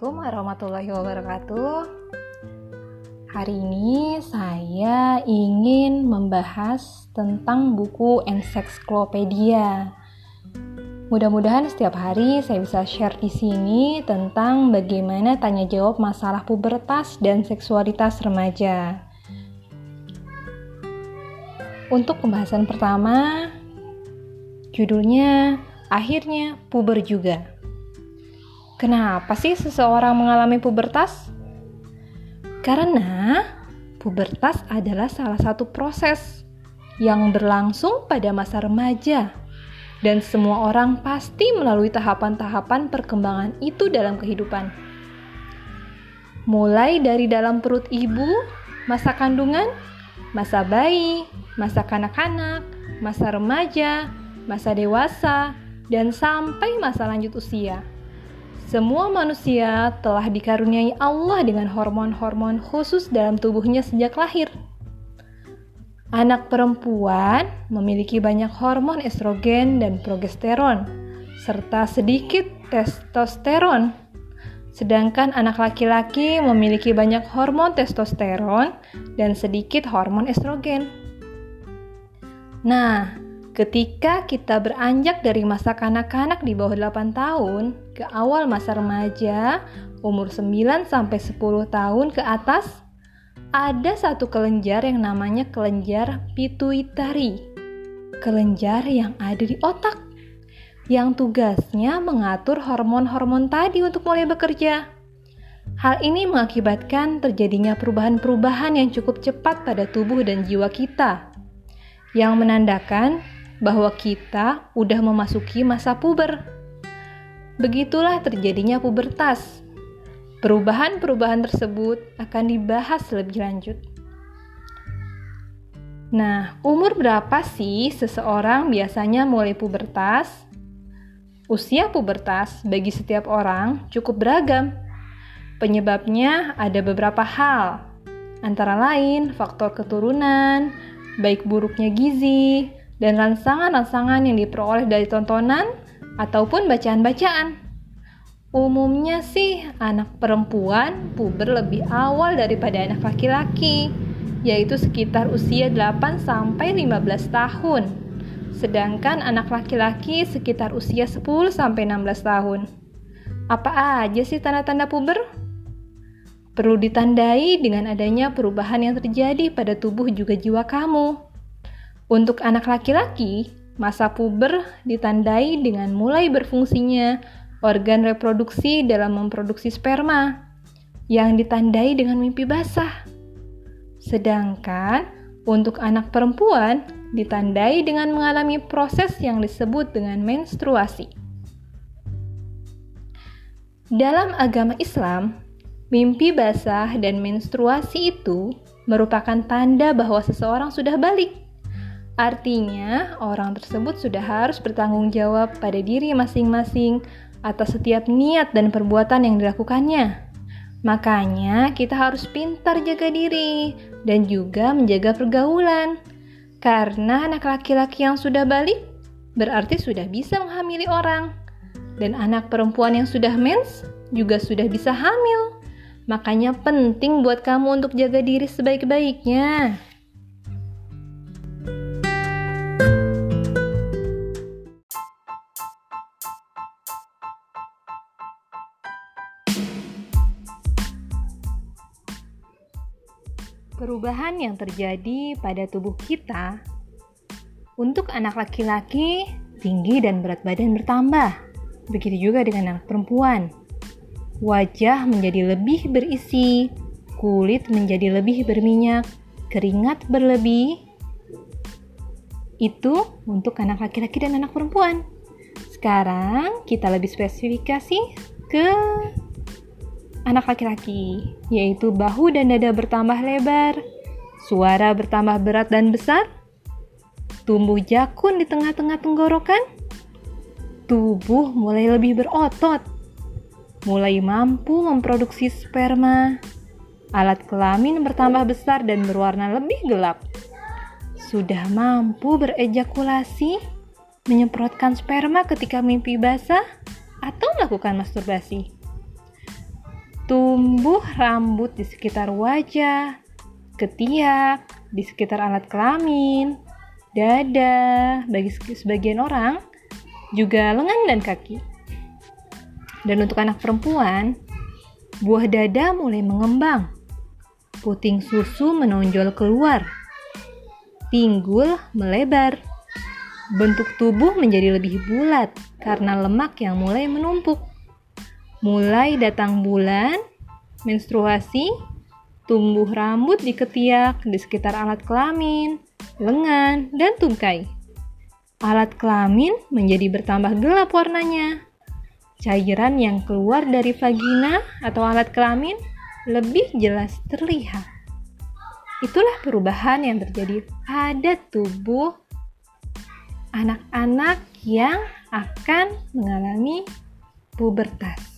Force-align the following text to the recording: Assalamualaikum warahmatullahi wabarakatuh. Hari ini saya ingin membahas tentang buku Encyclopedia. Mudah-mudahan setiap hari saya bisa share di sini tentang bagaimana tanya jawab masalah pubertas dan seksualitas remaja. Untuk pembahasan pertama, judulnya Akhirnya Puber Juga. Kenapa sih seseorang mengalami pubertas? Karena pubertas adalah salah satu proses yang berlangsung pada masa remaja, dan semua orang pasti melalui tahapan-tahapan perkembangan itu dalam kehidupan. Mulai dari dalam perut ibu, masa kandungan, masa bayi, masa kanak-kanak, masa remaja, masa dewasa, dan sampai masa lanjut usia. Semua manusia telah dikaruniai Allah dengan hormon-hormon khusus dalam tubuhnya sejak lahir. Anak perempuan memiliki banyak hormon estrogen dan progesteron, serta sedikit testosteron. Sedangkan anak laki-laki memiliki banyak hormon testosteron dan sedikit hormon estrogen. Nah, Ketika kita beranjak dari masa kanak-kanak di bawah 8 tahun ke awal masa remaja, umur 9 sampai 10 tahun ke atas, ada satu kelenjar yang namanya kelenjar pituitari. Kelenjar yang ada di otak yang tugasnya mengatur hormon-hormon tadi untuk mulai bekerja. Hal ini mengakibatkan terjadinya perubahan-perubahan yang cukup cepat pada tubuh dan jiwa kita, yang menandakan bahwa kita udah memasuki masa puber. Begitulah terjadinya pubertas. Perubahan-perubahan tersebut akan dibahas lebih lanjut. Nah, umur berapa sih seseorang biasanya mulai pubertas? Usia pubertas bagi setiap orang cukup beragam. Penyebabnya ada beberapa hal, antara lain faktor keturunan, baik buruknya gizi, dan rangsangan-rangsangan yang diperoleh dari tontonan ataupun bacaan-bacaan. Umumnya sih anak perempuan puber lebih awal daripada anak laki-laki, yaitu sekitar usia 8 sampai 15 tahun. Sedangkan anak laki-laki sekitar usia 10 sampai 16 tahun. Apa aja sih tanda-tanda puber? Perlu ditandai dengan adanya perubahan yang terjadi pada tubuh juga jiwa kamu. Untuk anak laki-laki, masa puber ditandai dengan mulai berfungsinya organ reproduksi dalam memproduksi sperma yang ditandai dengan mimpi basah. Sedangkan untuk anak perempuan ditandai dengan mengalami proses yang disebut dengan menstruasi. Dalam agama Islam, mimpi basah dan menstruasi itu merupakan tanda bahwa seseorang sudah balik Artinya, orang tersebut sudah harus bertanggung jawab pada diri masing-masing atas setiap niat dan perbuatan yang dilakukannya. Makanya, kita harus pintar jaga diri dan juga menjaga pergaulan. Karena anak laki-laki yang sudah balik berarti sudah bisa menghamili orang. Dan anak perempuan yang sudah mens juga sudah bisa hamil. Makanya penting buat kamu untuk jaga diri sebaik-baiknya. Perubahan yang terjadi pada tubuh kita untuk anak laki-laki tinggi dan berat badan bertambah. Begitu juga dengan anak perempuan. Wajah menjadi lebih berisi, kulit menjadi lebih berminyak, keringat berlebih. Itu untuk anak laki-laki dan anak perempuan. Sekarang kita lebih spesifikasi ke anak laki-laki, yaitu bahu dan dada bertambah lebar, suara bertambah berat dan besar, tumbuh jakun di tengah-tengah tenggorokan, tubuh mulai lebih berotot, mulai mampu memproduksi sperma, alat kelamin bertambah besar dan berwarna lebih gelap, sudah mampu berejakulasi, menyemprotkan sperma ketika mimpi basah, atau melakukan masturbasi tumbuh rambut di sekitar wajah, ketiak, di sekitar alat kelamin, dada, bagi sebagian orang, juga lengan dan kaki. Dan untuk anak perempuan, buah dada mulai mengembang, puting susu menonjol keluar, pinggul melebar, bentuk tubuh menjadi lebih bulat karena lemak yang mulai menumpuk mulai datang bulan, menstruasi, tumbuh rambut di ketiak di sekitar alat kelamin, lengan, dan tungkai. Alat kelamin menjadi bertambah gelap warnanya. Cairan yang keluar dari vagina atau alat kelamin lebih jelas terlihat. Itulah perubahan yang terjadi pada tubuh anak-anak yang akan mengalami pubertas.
Assalamualaikum 0.00 0.32
warahmatullahi 0.32 0.90
wabarakatuh. 0.96 1.76
Hari 3.36 3.52
ini 3.52 4.16
saya 4.24 5.20
ingin 5.28 6.08
membahas 6.08 7.12
tentang 7.12 7.76
buku 7.76 8.24
Encyclopedia. 8.24 9.92
Mudah-mudahan 11.12 11.68
setiap 11.68 12.00
hari 12.00 12.40
saya 12.40 12.64
bisa 12.64 12.80
share 12.88 13.12
di 13.20 13.28
sini 13.28 14.00
tentang 14.08 14.72
bagaimana 14.72 15.36
tanya 15.36 15.68
jawab 15.68 16.00
masalah 16.00 16.48
pubertas 16.48 17.20
dan 17.20 17.44
seksualitas 17.44 18.24
remaja. 18.24 19.04
Untuk 21.92 22.24
pembahasan 22.24 22.64
pertama, 22.64 23.52
judulnya 24.72 25.60
Akhirnya 25.92 26.56
Puber 26.72 27.04
Juga. 27.04 27.49
Kenapa 28.80 29.36
sih 29.36 29.52
seseorang 29.52 30.16
mengalami 30.16 30.56
pubertas? 30.56 31.28
Karena 32.64 33.44
pubertas 34.00 34.64
adalah 34.72 35.04
salah 35.12 35.36
satu 35.36 35.68
proses 35.68 36.48
yang 36.96 37.28
berlangsung 37.28 38.08
pada 38.08 38.32
masa 38.32 38.64
remaja, 38.64 39.36
dan 40.00 40.24
semua 40.24 40.72
orang 40.72 41.04
pasti 41.04 41.52
melalui 41.52 41.92
tahapan-tahapan 41.92 42.88
perkembangan 42.88 43.52
itu 43.60 43.92
dalam 43.92 44.16
kehidupan. 44.16 44.72
Mulai 46.48 47.04
dari 47.04 47.28
dalam 47.28 47.60
perut 47.60 47.84
ibu, 47.92 48.32
masa 48.88 49.12
kandungan, 49.12 49.68
masa 50.32 50.64
bayi, 50.64 51.28
masa 51.60 51.84
kanak-kanak, 51.84 52.64
masa 53.04 53.28
remaja, 53.28 54.08
masa 54.48 54.72
dewasa, 54.72 55.52
dan 55.92 56.16
sampai 56.16 56.80
masa 56.80 57.04
lanjut 57.04 57.36
usia. 57.36 57.84
Semua 58.70 59.10
manusia 59.10 59.98
telah 59.98 60.30
dikaruniai 60.30 60.94
Allah 61.02 61.42
dengan 61.42 61.66
hormon-hormon 61.66 62.62
khusus 62.62 63.10
dalam 63.10 63.34
tubuhnya 63.34 63.82
sejak 63.82 64.14
lahir. 64.14 64.46
Anak 66.14 66.46
perempuan 66.54 67.50
memiliki 67.66 68.22
banyak 68.22 68.46
hormon 68.46 69.02
estrogen 69.02 69.82
dan 69.82 69.98
progesteron, 69.98 70.86
serta 71.42 71.82
sedikit 71.90 72.46
testosteron. 72.70 73.90
Sedangkan 74.70 75.34
anak 75.34 75.58
laki-laki 75.58 76.38
memiliki 76.38 76.94
banyak 76.94 77.26
hormon 77.26 77.74
testosteron 77.74 78.78
dan 79.18 79.34
sedikit 79.34 79.82
hormon 79.82 80.30
estrogen. 80.30 80.86
Nah, 82.62 83.18
Ketika 83.60 84.24
kita 84.24 84.56
beranjak 84.56 85.20
dari 85.20 85.44
masa 85.44 85.76
kanak-kanak 85.76 86.40
di 86.40 86.56
bawah 86.56 86.72
8 86.72 87.12
tahun 87.12 87.76
ke 87.92 88.08
awal 88.08 88.48
masa 88.48 88.72
remaja, 88.72 89.60
umur 90.00 90.32
9 90.32 90.88
sampai 90.88 91.20
10 91.20 91.68
tahun 91.68 92.08
ke 92.08 92.24
atas, 92.24 92.80
ada 93.52 93.92
satu 94.00 94.32
kelenjar 94.32 94.88
yang 94.88 95.04
namanya 95.04 95.44
kelenjar 95.52 96.24
pituitari. 96.32 97.36
Kelenjar 98.24 98.88
yang 98.88 99.12
ada 99.20 99.44
di 99.44 99.60
otak 99.60 100.08
yang 100.88 101.12
tugasnya 101.12 102.00
mengatur 102.00 102.64
hormon-hormon 102.64 103.52
tadi 103.52 103.84
untuk 103.84 104.08
mulai 104.08 104.24
bekerja. 104.24 104.88
Hal 105.76 106.00
ini 106.00 106.24
mengakibatkan 106.24 107.20
terjadinya 107.20 107.76
perubahan-perubahan 107.76 108.80
yang 108.80 108.88
cukup 108.88 109.20
cepat 109.20 109.68
pada 109.68 109.84
tubuh 109.84 110.24
dan 110.24 110.48
jiwa 110.48 110.72
kita, 110.72 111.28
yang 112.16 112.40
menandakan 112.40 113.20
bahwa 113.60 113.92
kita 113.92 114.72
udah 114.72 115.00
memasuki 115.04 115.60
masa 115.62 115.94
puber. 115.94 116.42
Begitulah 117.60 118.24
terjadinya 118.24 118.80
pubertas. 118.80 119.60
Perubahan-perubahan 120.40 121.44
tersebut 121.44 122.00
akan 122.16 122.44
dibahas 122.48 123.04
lebih 123.12 123.44
lanjut. 123.44 123.76
Nah, 126.10 126.58
umur 126.66 126.96
berapa 126.96 127.44
sih 127.44 127.92
seseorang 127.92 128.72
biasanya 128.72 129.28
mulai 129.28 129.52
pubertas? 129.52 130.26
Usia 131.46 131.92
pubertas 131.92 132.64
bagi 132.64 132.90
setiap 132.90 133.28
orang 133.28 133.86
cukup 133.92 134.16
beragam. 134.18 134.72
Penyebabnya 135.60 136.56
ada 136.56 136.80
beberapa 136.80 137.20
hal, 137.20 137.84
antara 138.40 138.80
lain 138.80 139.36
faktor 139.36 139.76
keturunan, 139.76 140.72
baik 141.20 141.44
buruknya 141.44 141.92
gizi, 141.92 142.79
dan 143.00 143.16
rangsangan-rangsangan 143.16 144.28
yang 144.28 144.36
diperoleh 144.36 144.84
dari 144.84 145.08
tontonan 145.08 145.72
ataupun 146.20 146.68
bacaan-bacaan. 146.68 147.56
Umumnya 148.50 149.24
sih 149.24 149.64
anak 149.80 150.20
perempuan 150.20 151.16
puber 151.16 151.48
lebih 151.48 151.86
awal 151.88 152.36
daripada 152.36 152.82
anak 152.82 153.00
laki-laki, 153.00 153.88
yaitu 154.44 154.76
sekitar 154.76 155.32
usia 155.32 155.72
8 155.72 156.20
sampai 156.20 156.76
15 156.76 157.30
tahun. 157.32 157.88
Sedangkan 158.52 159.24
anak 159.24 159.48
laki-laki 159.48 160.26
sekitar 160.28 160.76
usia 160.76 161.08
10 161.08 161.24
sampai 161.54 161.88
16 161.88 162.26
tahun. 162.26 162.60
Apa 163.48 164.04
aja 164.04 164.22
sih 164.26 164.42
tanda-tanda 164.42 164.90
puber? 164.90 165.16
Perlu 166.58 166.76
ditandai 166.76 167.62
dengan 167.62 167.86
adanya 167.88 168.34
perubahan 168.34 168.82
yang 168.82 168.94
terjadi 168.98 169.48
pada 169.54 169.78
tubuh 169.78 170.10
juga 170.10 170.34
jiwa 170.34 170.66
kamu. 170.66 171.29
Untuk 172.10 172.42
anak 172.42 172.66
laki-laki, 172.66 173.54
masa 173.78 174.10
puber 174.10 174.66
ditandai 174.82 175.62
dengan 175.62 175.94
mulai 175.94 176.26
berfungsinya 176.26 177.22
organ 177.62 178.02
reproduksi 178.02 178.82
dalam 178.82 179.14
memproduksi 179.14 179.70
sperma 179.70 180.42
yang 181.06 181.38
ditandai 181.38 181.94
dengan 181.94 182.18
mimpi 182.18 182.42
basah. 182.42 183.06
Sedangkan 184.02 185.06
untuk 185.46 185.78
anak 185.78 186.10
perempuan 186.10 186.82
ditandai 187.14 187.86
dengan 187.86 188.10
mengalami 188.10 188.58
proses 188.58 189.14
yang 189.22 189.38
disebut 189.38 189.94
dengan 189.94 190.18
menstruasi. 190.26 191.06
Dalam 193.86 194.34
agama 194.34 194.74
Islam, 194.82 195.38
mimpi 195.94 196.34
basah 196.34 196.90
dan 196.98 197.22
menstruasi 197.22 198.18
itu 198.18 198.50
merupakan 198.90 199.46
tanda 199.46 199.94
bahwa 199.94 200.18
seseorang 200.22 200.74
sudah 200.74 200.98
balik 200.98 201.49
Artinya, 202.18 203.16
orang 203.22 203.54
tersebut 203.54 203.98
sudah 204.00 204.22
harus 204.22 204.58
bertanggung 204.58 205.10
jawab 205.14 205.56
pada 205.62 205.78
diri 205.78 206.10
masing-masing 206.14 207.02
atas 207.40 207.76
setiap 207.76 208.10
niat 208.10 208.52
dan 208.52 208.68
perbuatan 208.68 209.24
yang 209.24 209.36
dilakukannya. 209.40 210.30
Makanya, 210.80 211.76
kita 211.76 211.92
harus 211.92 212.24
pintar 212.24 212.80
jaga 212.80 213.12
diri 213.12 213.76
dan 214.08 214.24
juga 214.24 214.72
menjaga 214.72 215.12
pergaulan. 215.12 216.00
Karena 216.60 217.24
anak 217.24 217.44
laki-laki 217.44 218.04
yang 218.04 218.20
sudah 218.20 218.44
balik 218.44 218.84
berarti 219.32 219.80
sudah 219.80 220.04
bisa 220.08 220.40
menghamili 220.40 220.84
orang. 220.88 221.32
Dan 221.96 222.16
anak 222.16 222.48
perempuan 222.48 222.96
yang 222.96 223.08
sudah 223.08 223.32
mens 223.36 223.84
juga 224.12 224.40
sudah 224.40 224.68
bisa 224.68 224.92
hamil. 224.92 225.60
Makanya 226.08 226.56
penting 226.64 227.20
buat 227.20 227.44
kamu 227.44 227.80
untuk 227.80 227.92
jaga 227.96 228.24
diri 228.24 228.48
sebaik-baiknya. 228.48 229.76
Perubahan 243.80 244.36
yang 244.36 244.60
terjadi 244.60 245.40
pada 245.40 245.64
tubuh 245.64 245.96
kita 245.96 246.60
untuk 247.80 248.12
anak 248.12 248.36
laki-laki 248.36 249.24
tinggi 249.56 250.04
dan 250.04 250.20
berat 250.20 250.44
badan 250.44 250.76
bertambah. 250.76 251.32
Begitu 251.88 252.28
juga 252.28 252.44
dengan 252.44 252.76
anak 252.76 252.84
perempuan. 252.84 253.48
Wajah 254.44 255.08
menjadi 255.08 255.56
lebih 255.56 255.88
berisi, 255.88 256.68
kulit 257.16 257.72
menjadi 257.72 258.20
lebih 258.20 258.44
berminyak, 258.44 259.08
keringat 259.48 260.04
berlebih. 260.12 260.84
Itu 262.60 263.24
untuk 263.24 263.56
anak 263.64 263.80
laki-laki 263.80 264.20
dan 264.20 264.36
anak 264.36 264.52
perempuan. 264.52 265.08
Sekarang 265.72 266.68
kita 266.68 266.92
lebih 266.92 267.08
spesifikasi 267.08 267.96
ke 268.44 268.68
anak 270.24 270.50
laki-laki, 270.50 271.36
yaitu 271.48 271.92
bahu 271.94 272.32
dan 272.34 272.52
dada 272.52 272.70
bertambah 272.74 273.18
lebar, 273.20 273.78
suara 274.48 274.92
bertambah 274.92 275.36
berat 275.40 275.68
dan 275.72 275.92
besar, 275.92 276.28
tumbuh 277.48 277.80
jakun 277.80 278.40
di 278.40 278.44
tengah-tengah 278.44 279.00
tenggorokan, 279.00 279.62
tubuh 280.84 281.52
mulai 281.52 281.88
lebih 281.88 282.20
berotot, 282.20 282.84
mulai 283.88 284.20
mampu 284.20 284.84
memproduksi 284.84 285.48
sperma, 285.48 286.36
alat 287.16 287.40
kelamin 287.48 288.04
bertambah 288.04 288.44
besar 288.48 288.84
dan 288.84 289.04
berwarna 289.08 289.56
lebih 289.56 289.80
gelap, 289.88 290.20
sudah 291.16 291.64
mampu 291.72 292.36
berejakulasi, 292.36 293.56
menyemprotkan 294.28 294.92
sperma 294.92 295.48
ketika 295.48 295.80
mimpi 295.80 296.20
basah, 296.20 296.64
atau 297.20 297.48
melakukan 297.60 298.00
masturbasi 298.00 298.79
tumbuh 300.30 301.02
rambut 301.18 301.74
di 301.74 301.82
sekitar 301.82 302.30
wajah, 302.30 303.18
ketiak, 303.74 304.62
di 304.94 305.02
sekitar 305.02 305.42
alat 305.42 305.66
kelamin, 305.66 306.54
dada, 307.18 308.22
bagi 308.30 308.54
sebagian 308.54 309.18
orang, 309.18 309.58
juga 310.30 310.70
lengan 310.70 311.10
dan 311.10 311.18
kaki. 311.18 311.58
Dan 313.02 313.26
untuk 313.26 313.42
anak 313.42 313.58
perempuan, 313.58 314.38
buah 315.18 315.50
dada 315.50 315.90
mulai 315.98 316.22
mengembang, 316.22 316.94
puting 317.82 318.22
susu 318.22 318.70
menonjol 318.70 319.34
keluar, 319.34 319.82
pinggul 321.10 321.74
melebar, 321.90 322.54
bentuk 323.58 323.90
tubuh 323.98 324.38
menjadi 324.38 324.78
lebih 324.78 325.02
bulat 325.10 325.50
karena 325.82 326.22
lemak 326.22 326.54
yang 326.62 326.78
mulai 326.78 327.10
menumpuk 327.10 327.69
mulai 328.60 329.16
datang 329.16 329.64
bulan, 329.64 330.16
menstruasi, 330.84 331.72
tumbuh 332.44 332.88
rambut 332.88 333.40
di 333.40 333.56
ketiak 333.56 334.24
di 334.24 334.36
sekitar 334.36 334.76
alat 334.76 335.00
kelamin, 335.04 335.80
lengan, 336.20 336.92
dan 336.92 337.12
tungkai. 337.16 337.64
Alat 338.60 338.92
kelamin 339.00 339.56
menjadi 339.72 340.12
bertambah 340.12 340.60
gelap 340.60 340.92
warnanya. 340.92 341.64
Cairan 342.40 343.00
yang 343.00 343.24
keluar 343.24 343.64
dari 343.64 343.96
vagina 343.96 344.60
atau 344.84 345.04
alat 345.04 345.32
kelamin 345.32 345.76
lebih 346.28 346.68
jelas 346.76 347.16
terlihat. 347.32 347.84
Itulah 349.00 349.40
perubahan 349.40 350.04
yang 350.04 350.20
terjadi 350.20 350.60
pada 350.84 351.40
tubuh 351.48 352.12
anak-anak 353.56 354.36
yang 354.60 355.00
akan 355.32 355.96
mengalami 356.12 356.84
pubertas. 357.56 358.29